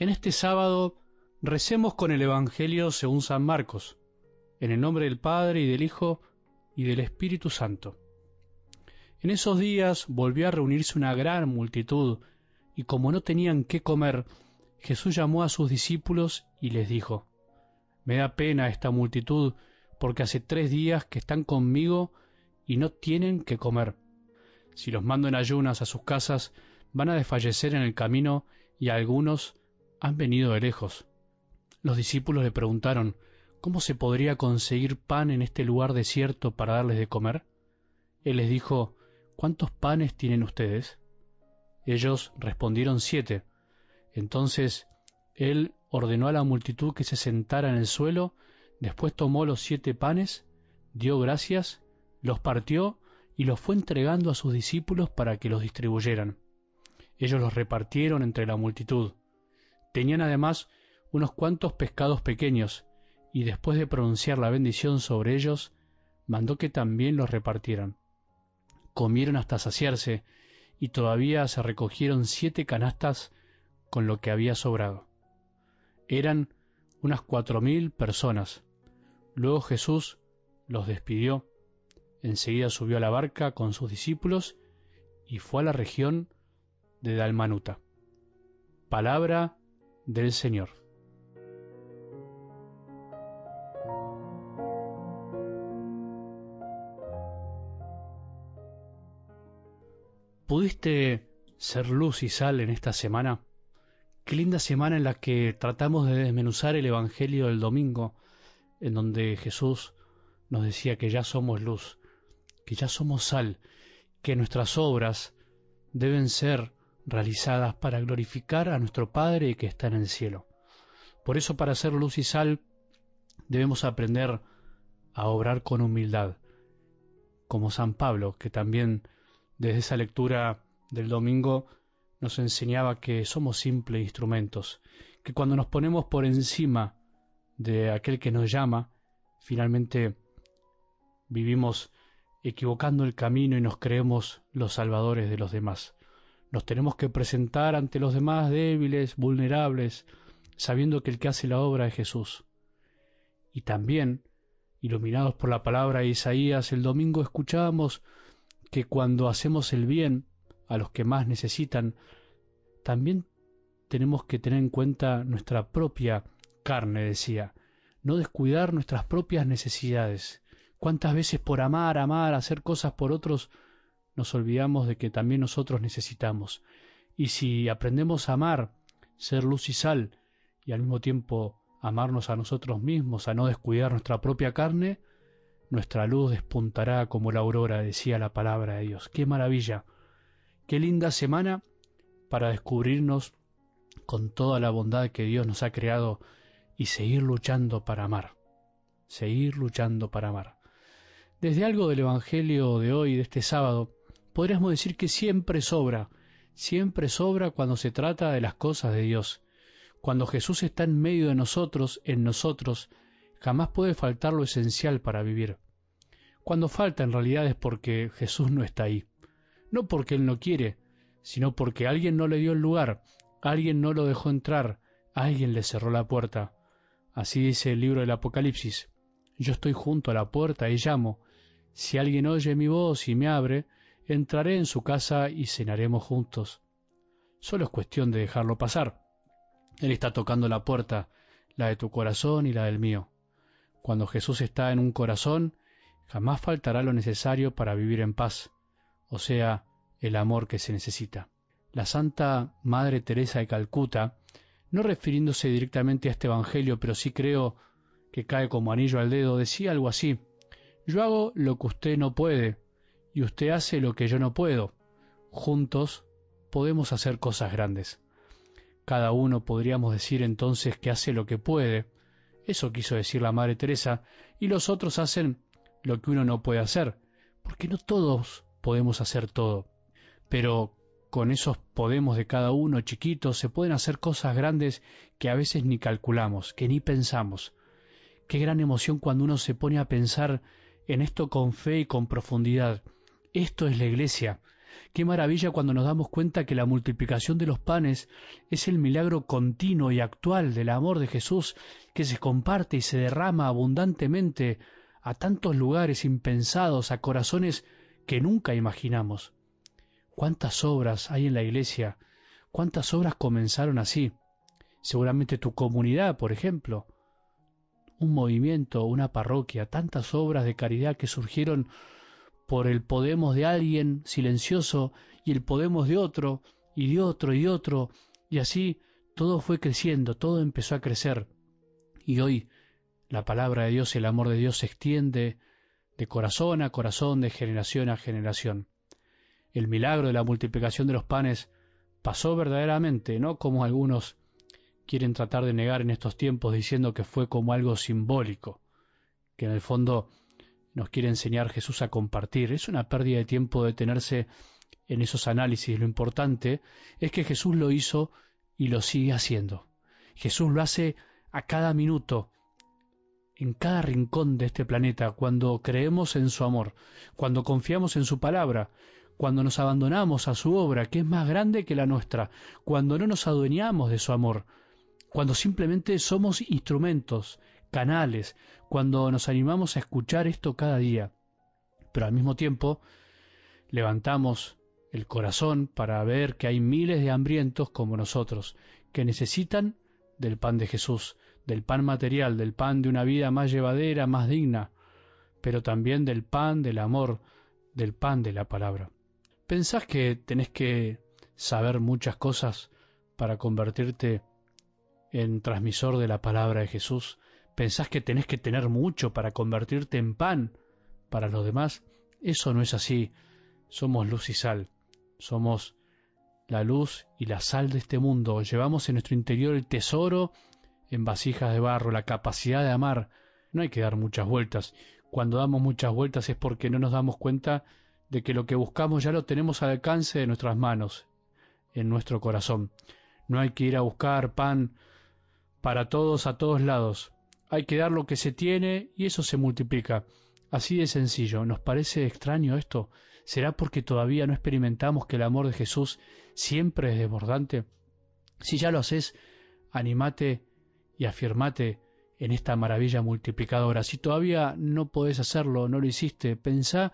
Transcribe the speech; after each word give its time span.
En 0.00 0.08
este 0.08 0.32
sábado 0.32 0.96
recemos 1.42 1.94
con 1.94 2.10
el 2.10 2.22
Evangelio 2.22 2.90
según 2.90 3.20
San 3.20 3.42
Marcos, 3.42 3.98
en 4.58 4.70
el 4.70 4.80
nombre 4.80 5.04
del 5.04 5.18
Padre 5.18 5.60
y 5.60 5.70
del 5.70 5.82
Hijo 5.82 6.22
y 6.74 6.84
del 6.84 7.00
Espíritu 7.00 7.50
Santo. 7.50 7.98
En 9.20 9.28
esos 9.28 9.58
días 9.58 10.06
volvió 10.08 10.48
a 10.48 10.50
reunirse 10.50 10.96
una 10.96 11.14
gran 11.14 11.50
multitud, 11.50 12.20
y 12.74 12.84
como 12.84 13.12
no 13.12 13.20
tenían 13.20 13.64
qué 13.64 13.82
comer, 13.82 14.24
Jesús 14.78 15.14
llamó 15.14 15.42
a 15.42 15.50
sus 15.50 15.68
discípulos 15.68 16.46
y 16.62 16.70
les 16.70 16.88
dijo, 16.88 17.26
Me 18.06 18.16
da 18.16 18.34
pena 18.36 18.68
esta 18.68 18.90
multitud, 18.90 19.52
porque 20.00 20.22
hace 20.22 20.40
tres 20.40 20.70
días 20.70 21.04
que 21.04 21.18
están 21.18 21.44
conmigo 21.44 22.10
y 22.64 22.78
no 22.78 22.88
tienen 22.88 23.44
qué 23.44 23.58
comer. 23.58 23.96
Si 24.74 24.90
los 24.90 25.04
mando 25.04 25.28
en 25.28 25.34
ayunas 25.34 25.82
a 25.82 25.84
sus 25.84 26.04
casas, 26.04 26.54
van 26.94 27.10
a 27.10 27.14
desfallecer 27.14 27.74
en 27.74 27.82
el 27.82 27.92
camino 27.92 28.46
y 28.78 28.88
algunos 28.88 29.56
han 30.00 30.16
venido 30.16 30.52
de 30.52 30.60
lejos. 30.60 31.06
Los 31.82 31.98
discípulos 31.98 32.42
le 32.42 32.50
preguntaron, 32.50 33.14
¿cómo 33.60 33.78
se 33.82 33.94
podría 33.94 34.36
conseguir 34.36 34.98
pan 34.98 35.30
en 35.30 35.42
este 35.42 35.64
lugar 35.64 35.92
desierto 35.92 36.52
para 36.52 36.76
darles 36.76 36.98
de 36.98 37.06
comer? 37.06 37.44
Él 38.24 38.38
les 38.38 38.48
dijo, 38.48 38.96
¿cuántos 39.36 39.70
panes 39.70 40.14
tienen 40.14 40.42
ustedes? 40.42 40.98
Ellos 41.84 42.32
respondieron 42.38 43.00
siete. 43.00 43.42
Entonces 44.14 44.86
él 45.34 45.74
ordenó 45.90 46.26
a 46.26 46.32
la 46.32 46.42
multitud 46.42 46.94
que 46.94 47.04
se 47.04 47.16
sentara 47.16 47.68
en 47.68 47.76
el 47.76 47.86
suelo, 47.86 48.34
después 48.80 49.14
tomó 49.14 49.44
los 49.44 49.60
siete 49.60 49.94
panes, 49.94 50.44
dio 50.92 51.18
gracias, 51.20 51.82
los 52.22 52.40
partió 52.40 52.98
y 53.36 53.44
los 53.44 53.60
fue 53.60 53.74
entregando 53.74 54.30
a 54.30 54.34
sus 54.34 54.52
discípulos 54.52 55.08
para 55.08 55.36
que 55.38 55.48
los 55.48 55.62
distribuyeran. 55.62 56.38
Ellos 57.18 57.40
los 57.40 57.54
repartieron 57.54 58.22
entre 58.22 58.46
la 58.46 58.56
multitud. 58.56 59.12
Tenían 59.92 60.20
además 60.20 60.68
unos 61.12 61.32
cuantos 61.32 61.72
pescados 61.74 62.22
pequeños, 62.22 62.86
y 63.32 63.44
después 63.44 63.78
de 63.78 63.86
pronunciar 63.86 64.38
la 64.38 64.50
bendición 64.50 65.00
sobre 65.00 65.34
ellos, 65.34 65.72
mandó 66.26 66.56
que 66.56 66.70
también 66.70 67.16
los 67.16 67.30
repartieran. 67.30 67.96
Comieron 68.94 69.36
hasta 69.36 69.58
saciarse, 69.58 70.24
y 70.78 70.88
todavía 70.88 71.46
se 71.48 71.62
recogieron 71.62 72.24
siete 72.24 72.64
canastas 72.64 73.32
con 73.90 74.06
lo 74.06 74.20
que 74.20 74.30
había 74.30 74.54
sobrado. 74.54 75.06
Eran 76.08 76.54
unas 77.02 77.20
cuatro 77.20 77.60
mil 77.60 77.90
personas. 77.90 78.64
Luego 79.34 79.60
Jesús 79.60 80.18
los 80.66 80.86
despidió, 80.86 81.46
enseguida 82.22 82.70
subió 82.70 82.96
a 82.96 83.00
la 83.00 83.10
barca 83.10 83.52
con 83.52 83.72
sus 83.72 83.90
discípulos 83.90 84.56
y 85.26 85.38
fue 85.38 85.62
a 85.62 85.64
la 85.64 85.72
región 85.72 86.28
de 87.00 87.14
Dalmanuta. 87.14 87.78
Palabra 88.88 89.56
del 90.06 90.32
Señor. 90.32 90.70
¿Pudiste 100.46 101.28
ser 101.58 101.90
luz 101.90 102.24
y 102.24 102.28
sal 102.28 102.58
en 102.58 102.70
esta 102.70 102.92
semana? 102.92 103.40
Qué 104.24 104.34
linda 104.34 104.58
semana 104.58 104.96
en 104.96 105.04
la 105.04 105.14
que 105.14 105.52
tratamos 105.52 106.08
de 106.08 106.16
desmenuzar 106.16 106.74
el 106.74 106.86
Evangelio 106.86 107.46
del 107.46 107.60
domingo, 107.60 108.16
en 108.80 108.94
donde 108.94 109.36
Jesús 109.36 109.94
nos 110.48 110.64
decía 110.64 110.96
que 110.96 111.10
ya 111.10 111.22
somos 111.22 111.60
luz, 111.60 111.98
que 112.66 112.74
ya 112.74 112.88
somos 112.88 113.24
sal, 113.24 113.58
que 114.22 114.36
nuestras 114.36 114.78
obras 114.78 115.34
deben 115.92 116.28
ser 116.28 116.72
realizadas 117.06 117.74
para 117.74 118.00
glorificar 118.00 118.68
a 118.68 118.78
nuestro 118.78 119.12
Padre 119.12 119.56
que 119.56 119.66
está 119.66 119.86
en 119.86 119.94
el 119.94 120.08
cielo. 120.08 120.46
Por 121.24 121.36
eso 121.36 121.56
para 121.56 121.74
ser 121.74 121.92
luz 121.92 122.18
y 122.18 122.24
sal 122.24 122.60
debemos 123.48 123.84
aprender 123.84 124.40
a 125.14 125.26
obrar 125.26 125.62
con 125.62 125.80
humildad, 125.80 126.36
como 127.48 127.70
San 127.70 127.94
Pablo, 127.94 128.36
que 128.38 128.50
también 128.50 129.02
desde 129.58 129.78
esa 129.78 129.96
lectura 129.96 130.64
del 130.90 131.08
domingo 131.08 131.66
nos 132.20 132.38
enseñaba 132.38 133.00
que 133.00 133.24
somos 133.24 133.58
simples 133.58 134.02
instrumentos, 134.02 134.80
que 135.24 135.32
cuando 135.32 135.56
nos 135.56 135.66
ponemos 135.66 136.06
por 136.06 136.24
encima 136.24 136.94
de 137.60 137.90
aquel 137.90 138.18
que 138.18 138.30
nos 138.30 138.50
llama, 138.50 138.88
finalmente 139.42 140.16
vivimos 141.28 141.92
equivocando 142.42 143.04
el 143.04 143.14
camino 143.14 143.58
y 143.58 143.60
nos 143.60 143.76
creemos 143.76 144.40
los 144.50 144.72
salvadores 144.72 145.28
de 145.28 145.36
los 145.36 145.52
demás. 145.52 145.94
Nos 146.50 146.64
tenemos 146.64 146.96
que 146.96 147.10
presentar 147.10 147.74
ante 147.74 148.00
los 148.00 148.14
demás 148.14 148.48
débiles, 148.48 149.14
vulnerables, 149.16 150.06
sabiendo 150.56 151.02
que 151.02 151.10
el 151.10 151.18
que 151.18 151.28
hace 151.28 151.48
la 151.48 151.60
obra 151.60 151.86
es 151.86 151.92
Jesús. 151.92 152.46
Y 153.52 153.60
también, 153.60 154.22
iluminados 154.80 155.34
por 155.34 155.50
la 155.50 155.62
palabra 155.62 156.00
de 156.00 156.08
Isaías, 156.08 156.72
el 156.72 156.82
domingo 156.82 157.20
escuchábamos 157.20 158.02
que 158.70 158.84
cuando 158.84 159.28
hacemos 159.28 159.74
el 159.74 159.84
bien 159.84 160.24
a 160.66 160.78
los 160.78 160.92
que 160.92 161.04
más 161.04 161.28
necesitan, 161.28 161.94
también 162.84 163.26
tenemos 163.88 164.24
que 164.24 164.38
tener 164.38 164.60
en 164.60 164.70
cuenta 164.70 165.24
nuestra 165.24 165.70
propia 165.72 166.24
carne, 166.62 167.02
decía, 167.02 167.54
no 168.02 168.16
descuidar 168.16 168.72
nuestras 168.72 169.04
propias 169.04 169.46
necesidades. 169.46 170.42
¿Cuántas 170.78 171.14
veces 171.14 171.40
por 171.40 171.60
amar, 171.60 171.98
amar, 171.98 172.34
hacer 172.34 172.62
cosas 172.62 172.92
por 172.92 173.12
otros, 173.12 173.50
nos 174.16 174.34
olvidamos 174.34 174.86
de 174.86 174.96
que 174.96 175.10
también 175.10 175.40
nosotros 175.40 175.80
necesitamos. 175.80 176.62
Y 177.16 177.28
si 177.28 177.68
aprendemos 177.68 178.28
a 178.28 178.34
amar, 178.34 178.72
ser 179.16 179.44
luz 179.44 179.68
y 179.68 179.72
sal, 179.72 180.18
y 180.64 180.72
al 180.72 180.80
mismo 180.80 181.00
tiempo 181.00 181.60
amarnos 181.80 182.30
a 182.30 182.36
nosotros 182.36 182.80
mismos, 182.80 183.28
a 183.28 183.34
no 183.34 183.46
descuidar 183.46 183.92
nuestra 183.92 184.20
propia 184.20 184.52
carne, 184.52 185.00
nuestra 185.70 186.06
luz 186.06 186.32
despuntará 186.32 187.06
como 187.06 187.32
la 187.32 187.40
aurora, 187.40 187.82
decía 187.82 188.18
la 188.18 188.32
palabra 188.32 188.76
de 188.76 188.82
Dios. 188.82 189.08
¡Qué 189.08 189.24
maravilla! 189.24 189.84
¡Qué 190.66 190.78
linda 190.80 191.10
semana 191.10 191.62
para 192.28 192.50
descubrirnos 192.50 193.34
con 194.06 194.30
toda 194.30 194.60
la 194.60 194.70
bondad 194.70 195.10
que 195.10 195.24
Dios 195.24 195.46
nos 195.46 195.62
ha 195.62 195.70
creado 195.70 196.20
y 196.80 196.86
seguir 196.86 197.20
luchando 197.20 197.84
para 197.84 198.04
amar! 198.04 198.38
Seguir 199.06 199.58
luchando 199.58 200.10
para 200.10 200.28
amar. 200.28 200.56
Desde 201.38 201.66
algo 201.66 201.88
del 201.88 201.98
Evangelio 201.98 202.78
de 202.78 202.94
hoy, 202.94 203.16
de 203.16 203.20
este 203.20 203.42
sábado, 203.42 203.94
podríamos 204.32 204.70
decir 204.70 204.96
que 204.96 205.06
siempre 205.06 205.60
sobra, 205.60 206.08
siempre 206.54 207.10
sobra 207.10 207.50
cuando 207.50 207.76
se 207.76 207.90
trata 207.90 208.32
de 208.32 208.40
las 208.40 208.54
cosas 208.54 208.94
de 208.94 209.02
Dios. 209.02 209.42
Cuando 210.00 210.26
Jesús 210.26 210.62
está 210.62 210.84
en 210.84 210.98
medio 210.98 211.28
de 211.28 211.34
nosotros, 211.34 212.00
en 212.06 212.24
nosotros, 212.24 212.88
jamás 213.40 213.68
puede 213.68 213.92
faltar 213.92 214.32
lo 214.32 214.44
esencial 214.44 215.02
para 215.02 215.22
vivir. 215.22 215.58
Cuando 216.44 216.66
falta 216.68 217.02
en 217.02 217.12
realidad 217.12 217.46
es 217.46 217.56
porque 217.56 218.10
Jesús 218.14 218.50
no 218.50 218.64
está 218.64 218.84
ahí. 218.84 219.04
No 219.70 219.86
porque 219.86 220.14
Él 220.14 220.24
no 220.24 220.40
quiere, 220.40 220.78
sino 221.20 221.54
porque 221.54 221.86
alguien 221.86 222.16
no 222.16 222.26
le 222.26 222.38
dio 222.38 222.52
el 222.52 222.60
lugar, 222.60 223.02
alguien 223.42 223.82
no 223.82 223.92
lo 223.92 224.06
dejó 224.06 224.30
entrar, 224.30 224.80
alguien 225.12 225.52
le 225.52 225.62
cerró 225.62 225.90
la 225.90 226.08
puerta. 226.08 226.54
Así 227.12 227.40
dice 227.40 227.72
el 227.72 227.80
libro 227.80 228.00
del 228.00 228.10
Apocalipsis. 228.10 228.88
Yo 229.38 229.52
estoy 229.52 229.72
junto 229.72 230.10
a 230.10 230.14
la 230.14 230.30
puerta 230.30 230.68
y 230.68 230.76
llamo. 230.76 231.20
Si 231.72 231.98
alguien 231.98 232.26
oye 232.26 232.54
mi 232.54 232.68
voz 232.68 233.08
y 233.08 233.14
me 233.14 233.28
abre, 233.28 233.66
entraré 234.06 234.56
en 234.56 234.66
su 234.66 234.82
casa 234.82 235.30
y 235.30 235.46
cenaremos 235.46 236.02
juntos. 236.02 236.62
Solo 237.40 237.64
es 237.64 237.70
cuestión 237.70 238.10
de 238.10 238.20
dejarlo 238.20 238.58
pasar. 238.58 239.00
Él 239.78 239.92
está 239.92 240.12
tocando 240.12 240.48
la 240.48 240.64
puerta, 240.64 241.08
la 241.56 241.68
de 241.68 241.76
tu 241.76 241.90
corazón 241.90 242.46
y 242.46 242.52
la 242.52 242.64
del 242.64 242.78
mío. 242.78 243.08
Cuando 243.82 244.06
Jesús 244.06 244.40
está 244.40 244.72
en 244.72 244.78
un 244.78 244.92
corazón, 244.92 245.54
jamás 246.06 246.40
faltará 246.40 246.82
lo 246.82 246.92
necesario 246.92 247.54
para 247.54 247.74
vivir 247.74 248.00
en 248.00 248.14
paz, 248.14 248.50
o 249.08 249.18
sea, 249.18 249.64
el 250.00 250.16
amor 250.16 250.48
que 250.48 250.58
se 250.58 250.72
necesita. 250.72 251.28
La 251.72 251.86
Santa 251.86 252.52
Madre 252.62 253.00
Teresa 253.00 253.38
de 253.38 253.46
Calcuta, 253.46 254.18
no 254.70 254.82
refiriéndose 254.82 255.48
directamente 255.48 256.08
a 256.08 256.12
este 256.12 256.26
Evangelio, 256.26 256.78
pero 256.78 256.94
sí 256.94 257.12
creo 257.12 257.56
que 258.12 258.26
cae 258.26 258.48
como 258.48 258.72
anillo 258.72 258.98
al 259.00 259.10
dedo, 259.10 259.36
decía 259.36 259.70
algo 259.70 259.88
así, 259.88 260.18
yo 260.86 261.02
hago 261.02 261.32
lo 261.34 261.58
que 261.58 261.66
usted 261.66 261.96
no 261.96 262.14
puede, 262.14 262.56
y 263.14 263.22
usted 263.22 263.50
hace 263.50 263.80
lo 263.80 263.94
que 263.94 264.08
yo 264.08 264.18
no 264.18 264.34
puedo. 264.34 264.74
Juntos 265.30 266.04
podemos 266.50 266.92
hacer 266.92 267.18
cosas 267.18 267.52
grandes. 267.52 268.00
Cada 268.84 269.12
uno 269.12 269.44
podríamos 269.44 269.92
decir 269.92 270.22
entonces 270.22 270.76
que 270.76 270.90
hace 270.90 271.12
lo 271.12 271.26
que 271.26 271.38
puede. 271.38 271.86
Eso 272.46 272.72
quiso 272.72 272.96
decir 272.96 273.22
la 273.22 273.32
Madre 273.32 273.56
Teresa, 273.56 274.04
y 274.38 274.48
los 274.48 274.68
otros 274.68 274.98
hacen 274.98 275.42
lo 275.82 276.00
que 276.00 276.10
uno 276.10 276.24
no 276.24 276.42
puede 276.42 276.60
hacer, 276.60 276.98
porque 277.42 277.68
no 277.68 277.78
todos 277.78 278.44
podemos 278.60 279.00
hacer 279.00 279.30
todo. 279.30 279.68
Pero 280.28 280.76
con 281.10 281.32
esos 281.32 281.58
podemos 281.74 282.16
de 282.16 282.26
cada 282.26 282.52
uno 282.52 282.80
chiquitos 282.80 283.36
se 283.36 283.48
pueden 283.48 283.72
hacer 283.72 283.98
cosas 283.98 284.36
grandes 284.36 284.82
que 285.18 285.28
a 285.28 285.34
veces 285.34 285.64
ni 285.64 285.78
calculamos, 285.78 286.54
que 286.54 286.68
ni 286.68 286.78
pensamos. 286.78 287.52
Qué 288.28 288.38
gran 288.38 288.60
emoción 288.60 289.00
cuando 289.00 289.24
uno 289.24 289.36
se 289.36 289.56
pone 289.56 289.80
a 289.80 289.88
pensar 289.88 290.40
en 290.86 291.02
esto 291.02 291.28
con 291.28 291.52
fe 291.52 291.80
y 291.80 291.86
con 291.86 292.06
profundidad. 292.06 292.84
Esto 293.34 293.66
es 293.66 293.76
la 293.78 293.86
iglesia. 293.86 294.40
Qué 294.92 295.04
maravilla 295.04 295.50
cuando 295.50 295.74
nos 295.74 295.84
damos 295.84 296.08
cuenta 296.08 296.46
que 296.46 296.54
la 296.54 296.64
multiplicación 296.64 297.38
de 297.38 297.46
los 297.46 297.58
panes 297.58 298.08
es 298.50 298.68
el 298.68 298.78
milagro 298.78 299.26
continuo 299.26 299.90
y 299.90 300.00
actual 300.00 300.54
del 300.54 300.68
amor 300.68 301.00
de 301.00 301.08
Jesús 301.08 301.56
que 301.92 302.04
se 302.04 302.18
comparte 302.18 302.76
y 302.76 302.80
se 302.82 302.98
derrama 302.98 303.48
abundantemente 303.48 304.60
a 305.02 305.14
tantos 305.14 305.56
lugares 305.56 306.04
impensados, 306.04 306.92
a 306.92 307.00
corazones 307.00 307.64
que 308.06 308.20
nunca 308.20 308.54
imaginamos. 308.54 309.32
¿Cuántas 310.20 310.64
obras 310.64 311.10
hay 311.10 311.28
en 311.28 311.32
la 311.32 311.42
iglesia? 311.42 311.96
¿Cuántas 312.52 312.92
obras 312.92 313.14
comenzaron 313.14 313.78
así? 313.78 314.12
Seguramente 314.82 315.38
tu 315.38 315.54
comunidad, 315.54 316.18
por 316.18 316.30
ejemplo, 316.30 316.86
un 317.98 318.12
movimiento, 318.12 318.84
una 318.84 319.12
parroquia, 319.12 319.64
tantas 319.64 320.14
obras 320.14 320.44
de 320.44 320.54
caridad 320.54 320.98
que 320.98 321.06
surgieron 321.06 321.68
por 322.46 322.66
el 322.66 322.82
Podemos 322.82 323.34
de 323.34 323.46
alguien 323.46 324.02
silencioso 324.04 324.92
y 325.24 325.32
el 325.32 325.42
Podemos 325.42 325.88
de 325.88 325.96
otro 325.96 326.42
y 326.76 326.92
de 326.94 327.00
otro 327.00 327.32
y 327.32 327.44
de 327.44 327.48
otro, 327.48 327.88
y 328.28 328.40
así 328.40 328.78
todo 329.16 329.40
fue 329.40 329.58
creciendo, 329.58 330.18
todo 330.18 330.42
empezó 330.42 330.74
a 330.74 330.82
crecer. 330.82 331.28
Y 332.04 332.20
hoy 332.20 332.50
la 333.08 333.24
palabra 333.24 333.64
de 333.64 333.70
Dios, 333.70 333.96
el 333.96 334.04
amor 334.04 334.28
de 334.28 334.36
Dios 334.36 334.58
se 334.58 334.66
extiende 334.66 335.38
de 335.96 336.06
corazón 336.06 336.60
a 336.60 336.68
corazón, 336.68 337.22
de 337.22 337.30
generación 337.30 337.88
a 337.88 337.96
generación. 337.96 338.66
El 339.52 339.68
milagro 339.68 340.06
de 340.06 340.12
la 340.12 340.24
multiplicación 340.24 340.86
de 340.86 340.92
los 340.92 341.04
panes 341.04 341.50
pasó 342.02 342.36
verdaderamente, 342.36 343.18
no 343.18 343.36
como 343.36 343.64
algunos 343.64 344.16
quieren 344.86 345.12
tratar 345.12 345.44
de 345.44 345.52
negar 345.52 345.82
en 345.82 345.90
estos 345.90 346.16
tiempos 346.16 346.52
diciendo 346.52 346.94
que 346.94 347.04
fue 347.04 347.28
como 347.28 347.52
algo 347.52 347.76
simbólico, 347.76 348.60
que 349.36 349.46
en 349.46 349.52
el 349.52 349.60
fondo 349.60 350.08
nos 350.74 350.88
quiere 350.88 351.08
enseñar 351.08 351.50
Jesús 351.50 351.82
a 351.82 351.88
compartir. 351.88 352.52
Es 352.52 352.68
una 352.68 352.88
pérdida 352.88 353.18
de 353.18 353.24
tiempo 353.24 353.64
detenerse 353.64 354.26
en 354.88 355.02
esos 355.02 355.28
análisis. 355.28 355.78
Lo 355.78 355.84
importante 355.84 356.60
es 356.98 357.10
que 357.12 357.24
Jesús 357.24 357.56
lo 357.56 357.70
hizo 357.70 358.10
y 358.56 358.68
lo 358.68 358.80
sigue 358.80 359.12
haciendo. 359.12 359.66
Jesús 360.14 360.50
lo 360.50 360.60
hace 360.60 360.96
a 361.32 361.42
cada 361.42 361.72
minuto, 361.74 362.30
en 363.36 363.54
cada 363.54 363.82
rincón 363.82 364.36
de 364.36 364.46
este 364.46 364.64
planeta, 364.64 365.12
cuando 365.12 365.60
creemos 365.62 366.16
en 366.16 366.28
su 366.28 366.44
amor, 366.44 366.74
cuando 367.16 367.42
confiamos 367.42 367.96
en 367.96 368.04
su 368.04 368.18
palabra, 368.20 368.70
cuando 369.20 369.44
nos 369.44 369.58
abandonamos 369.58 370.28
a 370.28 370.34
su 370.34 370.54
obra, 370.54 370.86
que 370.86 371.00
es 371.00 371.04
más 371.04 371.28
grande 371.28 371.66
que 371.66 371.74
la 371.74 371.84
nuestra, 371.84 372.30
cuando 372.64 372.98
no 372.98 373.06
nos 373.06 373.26
adueñamos 373.26 373.90
de 373.90 373.98
su 373.98 374.12
amor, 374.12 374.46
cuando 375.10 375.34
simplemente 375.34 375.98
somos 375.98 376.40
instrumentos, 376.40 377.38
canales, 377.70 378.34
cuando 378.70 379.10
nos 379.10 379.28
animamos 379.28 379.76
a 379.76 379.80
escuchar 379.80 380.26
esto 380.26 380.54
cada 380.54 380.78
día, 380.78 381.12
pero 381.92 382.06
al 382.06 382.12
mismo 382.12 382.34
tiempo 382.34 382.80
levantamos 383.68 384.56
el 384.90 385.06
corazón 385.06 385.66
para 385.66 386.02
ver 386.02 386.38
que 386.38 386.46
hay 386.46 386.58
miles 386.58 387.02
de 387.02 387.10
hambrientos 387.10 387.68
como 387.68 387.98
nosotros, 387.98 388.56
que 388.90 389.04
necesitan 389.04 389.76
del 390.16 390.38
pan 390.38 390.56
de 390.56 390.66
Jesús, 390.66 391.18
del 391.44 391.62
pan 391.62 391.84
material, 391.84 392.38
del 392.38 392.54
pan 392.54 392.80
de 392.80 392.88
una 392.88 393.04
vida 393.04 393.30
más 393.30 393.50
llevadera, 393.50 394.06
más 394.06 394.30
digna, 394.30 394.70
pero 395.42 395.62
también 395.62 396.06
del 396.06 396.24
pan 396.24 396.62
del 396.62 396.78
amor, 396.78 397.20
del 397.74 397.92
pan 397.92 398.22
de 398.22 398.32
la 398.32 398.46
palabra. 398.46 398.88
¿Pensás 399.50 399.84
que 399.84 400.14
tenés 400.14 400.48
que 400.48 401.00
saber 401.34 401.80
muchas 401.80 402.14
cosas 402.14 402.70
para 403.16 403.36
convertirte 403.36 404.22
en 405.10 405.40
transmisor 405.40 405.98
de 405.98 406.06
la 406.06 406.22
palabra 406.22 406.60
de 406.60 406.68
Jesús? 406.68 407.18
¿Pensás 407.56 407.88
que 407.88 408.00
tenés 408.00 408.28
que 408.28 408.38
tener 408.38 408.68
mucho 408.68 409.12
para 409.12 409.32
convertirte 409.32 409.98
en 409.98 410.14
pan 410.14 410.56
para 411.08 411.28
los 411.28 411.44
demás? 411.44 411.82
Eso 412.22 412.54
no 412.54 412.62
es 412.62 412.74
así. 412.74 413.10
Somos 413.68 414.08
luz 414.08 414.30
y 414.30 414.34
sal. 414.34 414.68
Somos 415.18 415.74
la 416.46 416.62
luz 416.62 417.08
y 417.18 417.26
la 417.26 417.40
sal 417.40 417.70
de 417.70 417.78
este 417.78 417.98
mundo. 417.98 418.42
Llevamos 418.42 418.88
en 418.88 418.94
nuestro 418.94 419.16
interior 419.16 419.56
el 419.56 419.66
tesoro 419.66 420.30
en 420.92 421.04
vasijas 421.04 421.52
de 421.52 421.58
barro, 421.58 421.90
la 421.90 422.04
capacidad 422.04 422.62
de 422.62 422.70
amar. 422.70 423.10
No 423.50 423.62
hay 423.62 423.68
que 423.68 423.80
dar 423.80 423.96
muchas 423.96 424.28
vueltas. 424.28 424.74
Cuando 425.10 425.38
damos 425.38 425.60
muchas 425.60 425.92
vueltas 425.92 426.28
es 426.28 426.36
porque 426.36 426.70
no 426.70 426.78
nos 426.78 426.92
damos 426.92 427.16
cuenta 427.16 427.64
de 428.10 428.22
que 428.22 428.34
lo 428.34 428.44
que 428.44 428.56
buscamos 428.56 429.04
ya 429.04 429.12
lo 429.12 429.24
tenemos 429.24 429.62
al 429.62 429.70
alcance 429.70 430.18
de 430.18 430.26
nuestras 430.26 430.56
manos, 430.56 431.06
en 431.72 431.88
nuestro 431.88 432.20
corazón. 432.20 432.70
No 433.28 433.38
hay 433.38 433.50
que 433.50 433.64
ir 433.64 433.76
a 433.76 433.82
buscar 433.82 434.34
pan 434.34 434.74
para 435.60 435.88
todos 435.88 436.26
a 436.26 436.36
todos 436.36 436.60
lados. 436.60 437.12
Hay 437.48 437.64
que 437.64 437.76
dar 437.76 437.92
lo 437.92 438.06
que 438.06 438.16
se 438.16 438.32
tiene 438.32 438.90
y 438.96 439.06
eso 439.06 439.22
se 439.22 439.36
multiplica. 439.36 440.04
Así 440.50 440.76
de 440.76 440.88
sencillo. 440.88 441.44
¿Nos 441.44 441.60
parece 441.60 442.04
extraño 442.06 442.56
esto? 442.56 442.90
¿Será 443.24 443.52
porque 443.52 443.82
todavía 443.82 444.26
no 444.26 444.32
experimentamos 444.32 445.06
que 445.06 445.16
el 445.16 445.22
amor 445.22 445.46
de 445.46 445.52
Jesús 445.52 446.00
siempre 446.34 446.92
es 446.92 446.98
desbordante? 446.98 447.64
Si 448.40 448.58
ya 448.58 448.72
lo 448.72 448.80
haces, 448.80 449.14
animate 449.70 450.42
y 450.98 451.04
afirmate 451.04 451.78
en 452.18 452.32
esta 452.32 452.56
maravilla 452.56 453.02
multiplicadora. 453.02 453.84
Si 453.84 453.98
todavía 453.98 454.54
no 454.56 454.88
podés 454.88 455.20
hacerlo, 455.20 455.68
no 455.68 455.78
lo 455.78 455.86
hiciste, 455.86 456.36
pensá 456.36 456.92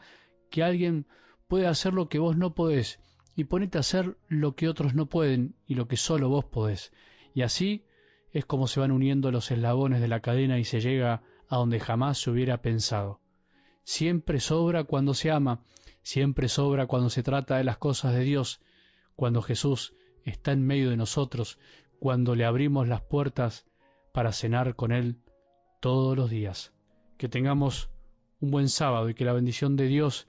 que 0.50 0.62
alguien 0.62 1.06
puede 1.48 1.66
hacer 1.66 1.92
lo 1.92 2.08
que 2.08 2.18
vos 2.18 2.36
no 2.36 2.54
podés 2.54 3.00
y 3.34 3.44
ponete 3.44 3.78
a 3.78 3.80
hacer 3.80 4.16
lo 4.28 4.54
que 4.54 4.68
otros 4.68 4.94
no 4.94 5.06
pueden 5.06 5.54
y 5.66 5.74
lo 5.74 5.88
que 5.88 5.96
solo 5.96 6.28
vos 6.28 6.44
podés. 6.44 6.92
Y 7.34 7.42
así 7.42 7.84
es 8.32 8.44
como 8.44 8.66
se 8.66 8.80
van 8.80 8.90
uniendo 8.90 9.30
los 9.30 9.50
eslabones 9.50 10.00
de 10.00 10.08
la 10.08 10.20
cadena 10.20 10.58
y 10.58 10.64
se 10.64 10.80
llega 10.80 11.22
a 11.48 11.56
donde 11.56 11.80
jamás 11.80 12.18
se 12.18 12.30
hubiera 12.30 12.62
pensado. 12.62 13.20
Siempre 13.84 14.40
sobra 14.40 14.84
cuando 14.84 15.14
se 15.14 15.30
ama, 15.30 15.62
siempre 16.02 16.48
sobra 16.48 16.86
cuando 16.86 17.10
se 17.10 17.22
trata 17.22 17.56
de 17.56 17.64
las 17.64 17.78
cosas 17.78 18.14
de 18.14 18.24
Dios, 18.24 18.60
cuando 19.14 19.42
Jesús 19.42 19.94
está 20.24 20.52
en 20.52 20.66
medio 20.66 20.90
de 20.90 20.96
nosotros, 20.96 21.58
cuando 22.00 22.34
le 22.34 22.44
abrimos 22.44 22.88
las 22.88 23.02
puertas 23.02 23.66
para 24.12 24.32
cenar 24.32 24.76
con 24.76 24.92
Él 24.92 25.20
todos 25.80 26.16
los 26.16 26.30
días. 26.30 26.72
Que 27.16 27.28
tengamos 27.28 27.90
un 28.40 28.50
buen 28.50 28.68
sábado 28.68 29.08
y 29.08 29.14
que 29.14 29.24
la 29.24 29.32
bendición 29.32 29.76
de 29.76 29.86
Dios, 29.86 30.28